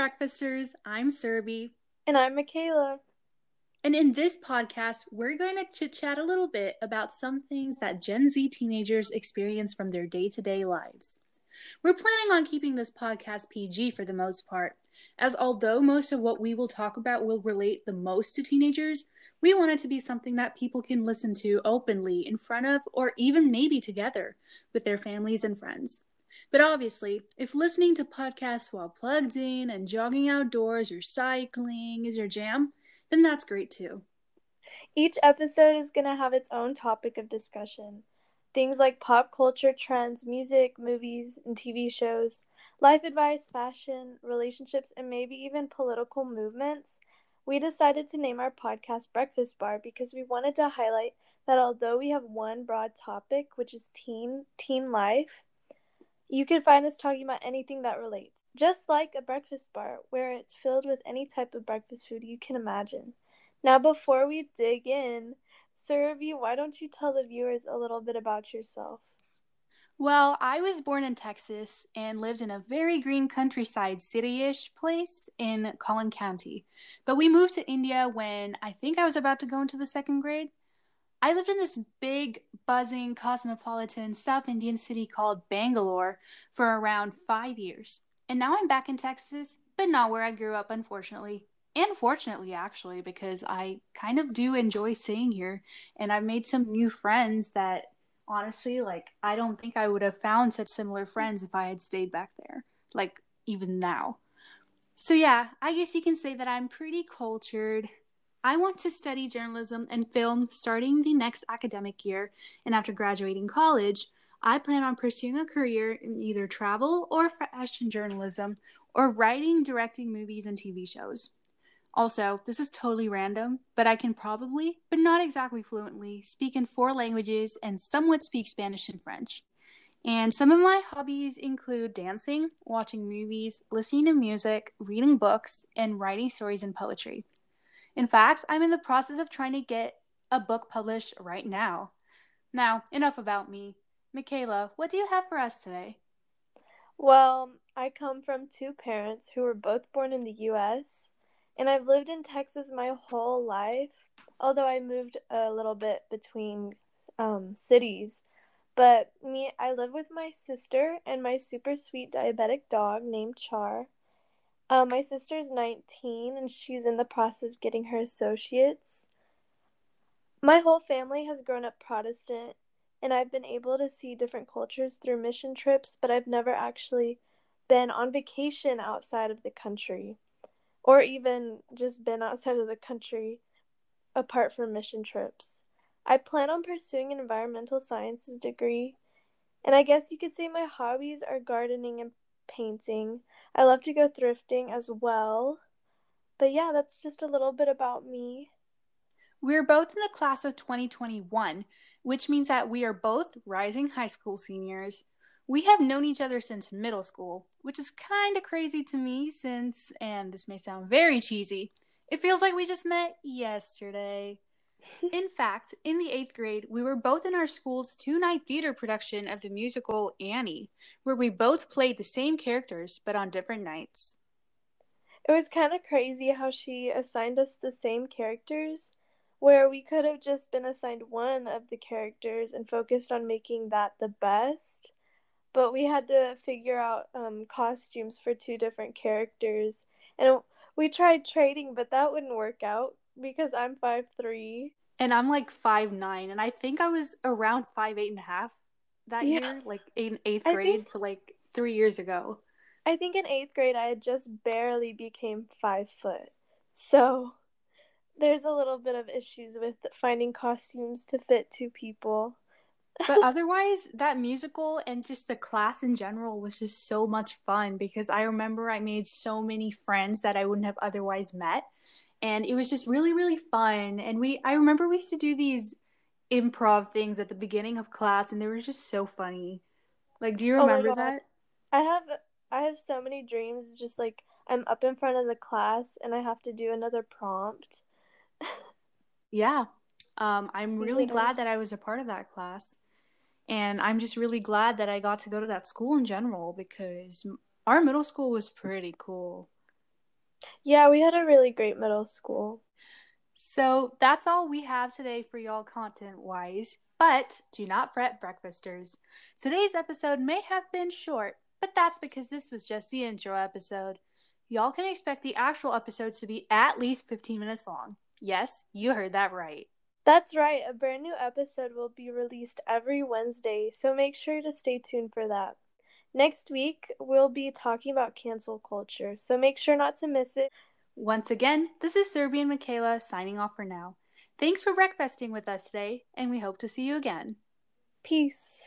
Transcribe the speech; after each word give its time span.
Breakfasters. 0.00 0.70
I'm 0.82 1.10
Serby. 1.10 1.72
And 2.06 2.16
I'm 2.16 2.34
Michaela. 2.34 3.00
And 3.84 3.94
in 3.94 4.14
this 4.14 4.38
podcast, 4.38 5.00
we're 5.10 5.36
going 5.36 5.56
to 5.56 5.66
chit 5.74 5.92
chat 5.92 6.16
a 6.16 6.24
little 6.24 6.48
bit 6.48 6.76
about 6.80 7.12
some 7.12 7.38
things 7.38 7.76
that 7.82 8.00
Gen 8.00 8.30
Z 8.30 8.48
teenagers 8.48 9.10
experience 9.10 9.74
from 9.74 9.90
their 9.90 10.06
day 10.06 10.30
to 10.30 10.40
day 10.40 10.64
lives. 10.64 11.18
We're 11.84 11.92
planning 11.92 12.32
on 12.32 12.46
keeping 12.46 12.76
this 12.76 12.90
podcast 12.90 13.50
PG 13.50 13.90
for 13.90 14.06
the 14.06 14.14
most 14.14 14.46
part, 14.46 14.72
as 15.18 15.36
although 15.38 15.82
most 15.82 16.12
of 16.12 16.20
what 16.20 16.40
we 16.40 16.54
will 16.54 16.66
talk 16.66 16.96
about 16.96 17.26
will 17.26 17.42
relate 17.42 17.82
the 17.84 17.92
most 17.92 18.34
to 18.36 18.42
teenagers, 18.42 19.04
we 19.42 19.52
want 19.52 19.70
it 19.70 19.80
to 19.80 19.88
be 19.88 20.00
something 20.00 20.36
that 20.36 20.56
people 20.56 20.80
can 20.80 21.04
listen 21.04 21.34
to 21.34 21.60
openly 21.62 22.26
in 22.26 22.38
front 22.38 22.64
of 22.64 22.80
or 22.94 23.12
even 23.18 23.50
maybe 23.50 23.82
together 23.82 24.36
with 24.72 24.84
their 24.84 24.96
families 24.96 25.44
and 25.44 25.58
friends. 25.58 26.00
But 26.50 26.60
obviously, 26.60 27.22
if 27.38 27.54
listening 27.54 27.94
to 27.96 28.04
podcasts 28.04 28.72
while 28.72 28.88
plugged 28.88 29.36
in 29.36 29.70
and 29.70 29.86
jogging 29.86 30.28
outdoors 30.28 30.90
or 30.90 31.00
cycling 31.00 32.04
is 32.06 32.16
your 32.16 32.26
jam, 32.26 32.72
then 33.10 33.22
that's 33.22 33.44
great 33.44 33.70
too. 33.70 34.02
Each 34.96 35.16
episode 35.22 35.76
is 35.76 35.90
going 35.90 36.06
to 36.06 36.16
have 36.16 36.32
its 36.32 36.48
own 36.50 36.74
topic 36.74 37.18
of 37.18 37.28
discussion. 37.28 38.02
Things 38.52 38.78
like 38.78 38.98
pop 38.98 39.30
culture 39.34 39.72
trends, 39.72 40.26
music, 40.26 40.76
movies, 40.76 41.38
and 41.46 41.56
TV 41.56 41.92
shows, 41.92 42.40
life 42.80 43.04
advice, 43.04 43.48
fashion, 43.52 44.18
relationships, 44.22 44.92
and 44.96 45.08
maybe 45.08 45.36
even 45.36 45.68
political 45.68 46.24
movements. 46.24 46.96
We 47.46 47.60
decided 47.60 48.10
to 48.10 48.16
name 48.16 48.40
our 48.40 48.50
podcast 48.50 49.12
Breakfast 49.12 49.58
Bar 49.60 49.80
because 49.82 50.12
we 50.12 50.24
wanted 50.24 50.56
to 50.56 50.68
highlight 50.68 51.14
that 51.46 51.58
although 51.58 51.98
we 51.98 52.10
have 52.10 52.24
one 52.24 52.64
broad 52.64 52.92
topic, 53.04 53.50
which 53.54 53.72
is 53.72 53.88
teen 53.94 54.46
teen 54.58 54.90
life, 54.90 55.42
you 56.30 56.46
can 56.46 56.62
find 56.62 56.86
us 56.86 56.96
talking 56.96 57.24
about 57.24 57.40
anything 57.44 57.82
that 57.82 57.98
relates, 57.98 58.44
just 58.56 58.82
like 58.88 59.12
a 59.18 59.22
breakfast 59.22 59.68
bar 59.74 59.98
where 60.10 60.32
it's 60.32 60.54
filled 60.62 60.86
with 60.86 61.00
any 61.04 61.26
type 61.26 61.54
of 61.54 61.66
breakfast 61.66 62.06
food 62.08 62.22
you 62.22 62.38
can 62.38 62.56
imagine. 62.56 63.14
Now, 63.64 63.78
before 63.78 64.28
we 64.28 64.48
dig 64.56 64.86
in, 64.86 65.34
Serby, 65.88 66.38
why 66.38 66.54
don't 66.54 66.80
you 66.80 66.88
tell 66.88 67.12
the 67.12 67.26
viewers 67.26 67.66
a 67.68 67.76
little 67.76 68.00
bit 68.00 68.14
about 68.14 68.54
yourself? 68.54 69.00
Well, 69.98 70.38
I 70.40 70.60
was 70.60 70.80
born 70.80 71.04
in 71.04 71.14
Texas 71.14 71.84
and 71.94 72.20
lived 72.20 72.40
in 72.40 72.50
a 72.50 72.64
very 72.66 73.00
green 73.00 73.28
countryside 73.28 74.00
city 74.00 74.44
ish 74.44 74.72
place 74.74 75.28
in 75.36 75.74
Collin 75.78 76.10
County. 76.10 76.64
But 77.04 77.16
we 77.16 77.28
moved 77.28 77.54
to 77.54 77.68
India 77.68 78.08
when 78.08 78.56
I 78.62 78.72
think 78.72 78.98
I 78.98 79.04
was 79.04 79.16
about 79.16 79.40
to 79.40 79.46
go 79.46 79.60
into 79.60 79.76
the 79.76 79.84
second 79.84 80.20
grade. 80.20 80.48
I 81.22 81.34
lived 81.34 81.48
in 81.48 81.58
this 81.58 81.78
big, 82.00 82.40
buzzing, 82.66 83.14
cosmopolitan 83.14 84.14
South 84.14 84.48
Indian 84.48 84.76
city 84.76 85.06
called 85.06 85.48
Bangalore 85.48 86.18
for 86.52 86.78
around 86.78 87.12
five 87.26 87.58
years. 87.58 88.02
And 88.28 88.38
now 88.38 88.56
I'm 88.56 88.68
back 88.68 88.88
in 88.88 88.96
Texas, 88.96 89.56
but 89.76 89.88
not 89.88 90.10
where 90.10 90.22
I 90.22 90.30
grew 90.30 90.54
up, 90.54 90.70
unfortunately. 90.70 91.44
And 91.76 91.96
fortunately, 91.96 92.52
actually, 92.52 93.00
because 93.00 93.44
I 93.46 93.80
kind 93.94 94.18
of 94.18 94.32
do 94.32 94.54
enjoy 94.54 94.94
staying 94.94 95.32
here. 95.32 95.62
And 95.96 96.12
I've 96.12 96.24
made 96.24 96.46
some 96.46 96.70
new 96.70 96.90
friends 96.90 97.50
that 97.50 97.84
honestly, 98.26 98.80
like, 98.80 99.08
I 99.22 99.36
don't 99.36 99.60
think 99.60 99.76
I 99.76 99.88
would 99.88 100.02
have 100.02 100.16
found 100.16 100.54
such 100.54 100.68
similar 100.68 101.04
friends 101.04 101.42
if 101.42 101.54
I 101.54 101.68
had 101.68 101.80
stayed 101.80 102.12
back 102.12 102.30
there, 102.38 102.64
like, 102.94 103.22
even 103.46 103.78
now. 103.78 104.18
So, 104.94 105.14
yeah, 105.14 105.48
I 105.60 105.74
guess 105.74 105.94
you 105.94 106.02
can 106.02 106.16
say 106.16 106.34
that 106.34 106.48
I'm 106.48 106.68
pretty 106.68 107.02
cultured 107.02 107.88
I 108.42 108.56
want 108.56 108.78
to 108.78 108.90
study 108.90 109.28
journalism 109.28 109.86
and 109.90 110.10
film 110.10 110.48
starting 110.50 111.02
the 111.02 111.12
next 111.12 111.44
academic 111.50 112.06
year, 112.06 112.32
and 112.64 112.74
after 112.74 112.90
graduating 112.90 113.48
college, 113.48 114.06
I 114.42 114.58
plan 114.58 114.82
on 114.82 114.96
pursuing 114.96 115.38
a 115.38 115.44
career 115.44 115.92
in 115.92 116.18
either 116.18 116.46
travel 116.46 117.06
or 117.10 117.28
fashion 117.28 117.90
journalism 117.90 118.56
or 118.94 119.10
writing, 119.10 119.62
directing 119.62 120.10
movies 120.10 120.46
and 120.46 120.56
TV 120.56 120.88
shows. 120.88 121.30
Also, 121.92 122.40
this 122.46 122.58
is 122.58 122.70
totally 122.70 123.10
random, 123.10 123.60
but 123.76 123.86
I 123.86 123.96
can 123.96 124.14
probably, 124.14 124.78
but 124.88 125.00
not 125.00 125.22
exactly 125.22 125.62
fluently, 125.62 126.22
speak 126.22 126.56
in 126.56 126.64
four 126.64 126.94
languages 126.94 127.58
and 127.62 127.78
somewhat 127.78 128.24
speak 128.24 128.48
Spanish 128.48 128.88
and 128.88 129.02
French. 129.02 129.42
And 130.02 130.32
some 130.32 130.50
of 130.50 130.60
my 130.60 130.80
hobbies 130.88 131.36
include 131.36 131.92
dancing, 131.92 132.48
watching 132.64 133.06
movies, 133.06 133.62
listening 133.70 134.06
to 134.06 134.14
music, 134.14 134.72
reading 134.78 135.18
books, 135.18 135.66
and 135.76 136.00
writing 136.00 136.30
stories 136.30 136.62
and 136.62 136.74
poetry. 136.74 137.26
In 137.96 138.06
fact, 138.06 138.44
I'm 138.48 138.62
in 138.62 138.70
the 138.70 138.78
process 138.78 139.18
of 139.18 139.30
trying 139.30 139.52
to 139.52 139.60
get 139.60 139.96
a 140.30 140.40
book 140.40 140.68
published 140.70 141.14
right 141.18 141.46
now. 141.46 141.90
Now, 142.52 142.84
enough 142.92 143.18
about 143.18 143.50
me. 143.50 143.76
Michaela, 144.12 144.72
what 144.76 144.90
do 144.90 144.96
you 144.96 145.06
have 145.10 145.28
for 145.28 145.38
us 145.38 145.62
today? 145.62 145.98
Well, 146.98 147.52
I 147.76 147.90
come 147.90 148.22
from 148.22 148.48
two 148.48 148.72
parents 148.72 149.30
who 149.34 149.42
were 149.42 149.54
both 149.54 149.90
born 149.92 150.12
in 150.12 150.24
the 150.24 150.36
US, 150.50 151.08
and 151.58 151.68
I've 151.68 151.86
lived 151.86 152.08
in 152.08 152.22
Texas 152.22 152.70
my 152.74 152.94
whole 153.08 153.44
life, 153.46 153.90
although 154.38 154.66
I 154.66 154.80
moved 154.80 155.16
a 155.30 155.50
little 155.50 155.74
bit 155.74 156.02
between 156.10 156.74
um, 157.18 157.54
cities. 157.54 158.22
But 158.76 159.12
me, 159.22 159.52
I 159.58 159.72
live 159.72 159.92
with 159.92 160.06
my 160.10 160.30
sister 160.46 160.98
and 161.06 161.22
my 161.22 161.36
super 161.36 161.76
sweet 161.76 162.12
diabetic 162.12 162.62
dog 162.70 163.02
named 163.02 163.36
Char. 163.36 163.86
Uh, 164.70 164.84
my 164.84 165.02
sister's 165.02 165.50
19 165.50 166.36
and 166.36 166.48
she's 166.48 166.86
in 166.86 166.96
the 166.96 167.04
process 167.04 167.54
of 167.54 167.60
getting 167.60 167.84
her 167.86 167.98
associates. 167.98 169.04
My 170.40 170.60
whole 170.60 170.78
family 170.78 171.26
has 171.26 171.42
grown 171.44 171.64
up 171.64 171.74
Protestant, 171.80 172.54
and 173.02 173.12
I've 173.12 173.32
been 173.32 173.44
able 173.44 173.76
to 173.78 173.90
see 173.90 174.14
different 174.14 174.46
cultures 174.50 174.96
through 175.02 175.20
mission 175.20 175.56
trips, 175.56 175.96
but 176.00 176.12
I've 176.12 176.28
never 176.28 176.54
actually 176.54 177.18
been 177.68 177.90
on 177.90 178.12
vacation 178.12 178.78
outside 178.78 179.32
of 179.32 179.42
the 179.42 179.50
country 179.50 180.16
or 180.84 181.02
even 181.02 181.58
just 181.74 182.04
been 182.04 182.22
outside 182.22 182.56
of 182.56 182.68
the 182.68 182.76
country 182.76 183.40
apart 184.14 184.54
from 184.54 184.72
mission 184.72 185.02
trips. 185.02 185.56
I 186.06 186.16
plan 186.16 186.48
on 186.48 186.62
pursuing 186.62 187.10
an 187.10 187.18
environmental 187.18 187.80
sciences 187.80 188.38
degree, 188.38 188.94
and 189.64 189.74
I 189.74 189.82
guess 189.82 190.04
you 190.10 190.18
could 190.18 190.34
say 190.34 190.46
my 190.46 190.68
hobbies 190.70 191.22
are 191.28 191.40
gardening 191.40 192.00
and 192.00 192.12
painting. 192.54 193.20
I 193.54 193.64
love 193.64 193.82
to 193.82 193.94
go 193.94 194.08
thrifting 194.08 194.72
as 194.72 194.90
well. 194.92 195.58
But 196.38 196.52
yeah, 196.52 196.70
that's 196.72 196.96
just 197.02 197.22
a 197.22 197.26
little 197.26 197.52
bit 197.52 197.68
about 197.68 198.06
me. 198.06 198.48
We're 199.42 199.64
both 199.64 199.90
in 199.90 200.02
the 200.02 200.10
class 200.12 200.44
of 200.44 200.56
2021, 200.56 201.64
which 202.02 202.28
means 202.28 202.48
that 202.48 202.68
we 202.68 202.84
are 202.84 202.92
both 202.92 203.36
rising 203.46 203.90
high 203.90 204.06
school 204.06 204.36
seniors. 204.36 205.04
We 205.46 205.62
have 205.62 205.80
known 205.80 206.04
each 206.04 206.20
other 206.20 206.40
since 206.40 206.72
middle 206.72 207.02
school, 207.02 207.46
which 207.62 207.78
is 207.78 207.90
kind 207.90 208.36
of 208.36 208.42
crazy 208.42 208.84
to 208.84 208.96
me 208.96 209.30
since, 209.30 209.92
and 210.00 210.32
this 210.32 210.46
may 210.46 210.58
sound 210.58 210.88
very 210.88 211.20
cheesy, 211.20 211.72
it 212.10 212.20
feels 212.20 212.42
like 212.42 212.54
we 212.54 212.66
just 212.66 212.84
met 212.84 213.16
yesterday. 213.22 214.38
In 215.12 215.28
fact, 215.36 215.74
in 215.84 215.98
the 215.98 216.10
eighth 216.10 216.34
grade, 216.34 216.66
we 216.68 216.82
were 216.82 216.96
both 216.96 217.26
in 217.26 217.34
our 217.34 217.46
school's 217.46 217.96
two 217.96 218.18
night 218.18 218.42
theater 218.46 218.72
production 218.72 219.28
of 219.28 219.40
the 219.40 219.48
musical 219.48 220.14
Annie, 220.20 220.70
where 221.04 221.16
we 221.16 221.28
both 221.28 221.70
played 221.70 221.98
the 221.98 222.04
same 222.04 222.36
characters 222.36 223.00
but 223.04 223.16
on 223.16 223.30
different 223.30 223.62
nights. 223.62 224.16
It 225.28 225.32
was 225.32 225.48
kind 225.48 225.72
of 225.72 225.82
crazy 225.82 226.32
how 226.32 226.50
she 226.50 226.90
assigned 226.90 227.38
us 227.38 227.56
the 227.60 227.72
same 227.72 228.06
characters, 228.06 228.80
where 229.38 229.68
we 229.68 229.82
could 229.82 230.04
have 230.04 230.20
just 230.20 230.50
been 230.50 230.64
assigned 230.64 231.02
one 231.08 231.46
of 231.46 231.62
the 231.70 231.76
characters 231.76 232.52
and 232.52 232.68
focused 232.68 233.12
on 233.12 233.26
making 233.26 233.68
that 233.68 233.92
the 234.00 234.08
best. 234.08 234.90
But 235.52 235.72
we 235.72 235.84
had 235.84 236.08
to 236.08 236.36
figure 236.44 236.78
out 236.78 237.04
um, 237.14 237.46
costumes 237.54 238.18
for 238.22 238.34
two 238.34 238.56
different 238.56 238.94
characters. 238.94 239.82
And 240.18 240.40
we 240.76 240.88
tried 240.88 241.24
trading, 241.24 241.74
but 241.74 241.90
that 241.90 242.12
wouldn't 242.12 242.34
work 242.34 242.62
out 242.62 242.94
because 243.20 243.52
I'm 243.56 243.76
five 243.76 244.04
three 244.20 244.72
and 245.00 245.14
I'm 245.14 245.30
like 245.30 245.50
five 245.50 245.92
nine, 245.92 246.30
and 246.30 246.40
I 246.40 246.50
think 246.50 246.80
I 246.80 246.88
was 246.88 247.16
around 247.24 247.64
five 247.74 247.98
eight 247.98 248.10
and 248.10 248.18
a 248.18 248.22
half 248.22 248.52
that 249.08 249.26
yeah. 249.26 249.40
year, 249.40 249.62
like 249.64 249.80
in 249.96 250.18
eighth 250.26 250.44
grade, 250.44 250.74
think, 250.74 250.88
so 250.88 250.98
like 250.98 251.34
three 251.54 251.74
years 251.74 251.98
ago. 251.98 252.38
I 252.86 252.96
think 252.96 253.16
in 253.16 253.26
eighth 253.26 253.54
grade 253.54 253.76
I 253.76 253.86
had 253.86 254.02
just 254.02 254.28
barely 254.44 254.92
became 254.92 255.46
five 255.60 255.88
foot, 256.02 256.30
so 256.74 257.32
there's 258.18 258.44
a 258.44 258.50
little 258.50 258.78
bit 258.78 258.94
of 258.94 259.08
issues 259.08 259.56
with 259.58 259.76
finding 259.98 260.34
costumes 260.34 261.04
to 261.08 261.18
fit 261.26 261.50
two 261.50 261.70
people. 261.70 262.36
but 263.06 263.20
otherwise, 263.24 263.88
that 263.94 264.18
musical 264.18 264.82
and 264.86 265.06
just 265.06 265.28
the 265.28 265.36
class 265.36 265.82
in 265.82 265.96
general 265.96 266.38
was 266.38 266.58
just 266.58 266.86
so 266.86 267.06
much 267.06 267.36
fun 267.46 267.78
because 267.78 268.10
I 268.10 268.22
remember 268.22 268.70
I 268.70 268.80
made 268.80 269.06
so 269.06 269.40
many 269.40 269.70
friends 269.70 270.20
that 270.20 270.36
I 270.36 270.44
wouldn't 270.44 270.66
have 270.66 270.78
otherwise 270.82 271.32
met 271.32 271.64
and 272.22 272.44
it 272.44 272.54
was 272.54 272.70
just 272.70 272.86
really 272.86 273.12
really 273.12 273.38
fun. 273.50 274.00
And 274.00 274.18
we 274.18 274.40
i 274.44 274.54
remember 274.54 274.88
we 274.88 274.96
used 274.96 275.10
to 275.10 275.16
do 275.16 275.34
these 275.34 275.74
improv 276.30 276.92
things 276.92 277.18
at 277.18 277.28
the 277.28 277.34
beginning 277.34 277.78
of 277.78 277.90
class 277.90 278.32
and 278.32 278.40
they 278.40 278.46
were 278.46 278.60
just 278.60 278.90
so 278.90 279.06
funny. 279.06 279.62
Like 280.20 280.36
do 280.36 280.44
you 280.44 280.56
oh 280.56 280.66
remember 280.66 280.90
oh 280.90 280.94
that? 280.94 281.22
I 281.72 281.80
have 281.80 282.02
i 282.50 282.62
have 282.62 282.78
so 282.78 283.00
many 283.00 283.22
dreams. 283.22 283.76
Just 283.78 283.98
like 283.98 284.22
i'm 284.48 284.64
up 284.66 284.84
in 284.84 284.96
front 284.96 285.16
of 285.16 285.26
the 285.26 285.34
class 285.34 285.98
and 286.02 286.14
i 286.14 286.20
have 286.20 286.40
to 286.42 286.52
do 286.52 286.72
another 286.72 287.02
prompt. 287.02 287.80
Yeah. 289.32 289.66
Um, 290.18 290.50
i'm 290.54 290.78
really 290.78 291.04
yeah. 291.04 291.12
glad 291.12 291.36
that 291.36 291.46
i 291.46 291.56
was 291.56 291.72
a 291.72 291.76
part 291.76 292.00
of 292.00 292.06
that 292.08 292.32
class. 292.32 292.76
And 293.48 293.80
i'm 293.80 294.00
just 294.00 294.16
really 294.16 294.40
glad 294.40 294.76
that 294.78 294.88
i 294.88 294.98
got 294.98 295.20
to 295.20 295.30
go 295.30 295.38
to 295.38 295.46
that 295.46 295.68
school 295.68 295.96
in 295.96 296.04
general 296.04 296.52
because 296.52 297.24
our 297.66 297.80
middle 297.80 298.02
school 298.02 298.30
was 298.30 298.50
pretty 298.50 298.92
cool 298.98 299.48
Yeah, 300.64 300.88
we 300.90 301.00
had 301.00 301.14
a 301.14 301.24
really 301.24 301.50
great 301.50 301.78
middle 301.78 302.06
school. 302.06 302.62
So 303.34 303.96
that's 304.00 304.26
all 304.26 304.48
we 304.48 304.64
have 304.64 304.94
today 304.94 305.24
for 305.30 305.38
y'all 305.38 305.64
content 305.64 306.18
wise. 306.18 306.78
But 306.98 307.40
do 307.52 307.66
not 307.66 307.94
fret, 307.94 308.20
breakfasters. 308.20 308.96
Today's 309.40 309.74
episode 309.74 310.20
may 310.20 310.42
have 310.48 310.70
been 310.70 310.90
short, 310.90 311.36
but 311.60 311.74
that's 311.74 311.98
because 311.98 312.28
this 312.28 312.50
was 312.50 312.66
just 312.66 312.90
the 312.90 313.04
intro 313.04 313.34
episode. 313.34 313.98
Y'all 314.50 314.70
can 314.70 314.84
expect 314.84 315.22
the 315.22 315.34
actual 315.34 315.72
episodes 315.72 316.20
to 316.20 316.26
be 316.26 316.46
at 316.50 316.78
least 316.78 317.08
15 317.08 317.40
minutes 317.40 317.66
long. 317.66 317.96
Yes, 318.20 318.64
you 318.72 318.92
heard 318.92 319.12
that 319.12 319.32
right. 319.32 319.68
That's 320.04 320.34
right, 320.36 320.62
a 320.68 320.74
brand 320.74 321.02
new 321.02 321.14
episode 321.18 321.70
will 321.74 321.88
be 321.88 322.10
released 322.10 322.60
every 322.68 323.02
Wednesday, 323.02 323.70
so 323.72 323.94
make 323.94 324.14
sure 324.14 324.42
to 324.42 324.52
stay 324.52 324.78
tuned 324.78 325.12
for 325.14 325.28
that. 325.28 325.56
Next 326.12 326.50
week, 326.50 326.92
we'll 326.98 327.28
be 327.28 327.52
talking 327.52 327.92
about 327.92 328.16
cancel 328.16 328.58
culture, 328.58 329.14
so 329.16 329.38
make 329.38 329.58
sure 329.58 329.76
not 329.76 329.98
to 330.00 330.08
miss 330.08 330.36
it. 330.36 330.50
Once 330.96 331.30
again, 331.30 331.68
this 331.80 331.94
is 331.94 332.12
Serby 332.12 332.40
and 332.40 332.48
Michaela 332.48 333.00
signing 333.00 333.38
off 333.38 333.54
for 333.54 333.64
now. 333.64 333.96
Thanks 334.38 334.62
for 334.62 334.74
breakfasting 334.74 335.30
with 335.30 335.48
us 335.48 335.66
today, 335.66 336.02
and 336.14 336.30
we 336.30 336.40
hope 336.40 336.58
to 336.58 336.68
see 336.68 336.82
you 336.82 336.96
again. 336.96 337.36
Peace. 338.02 338.64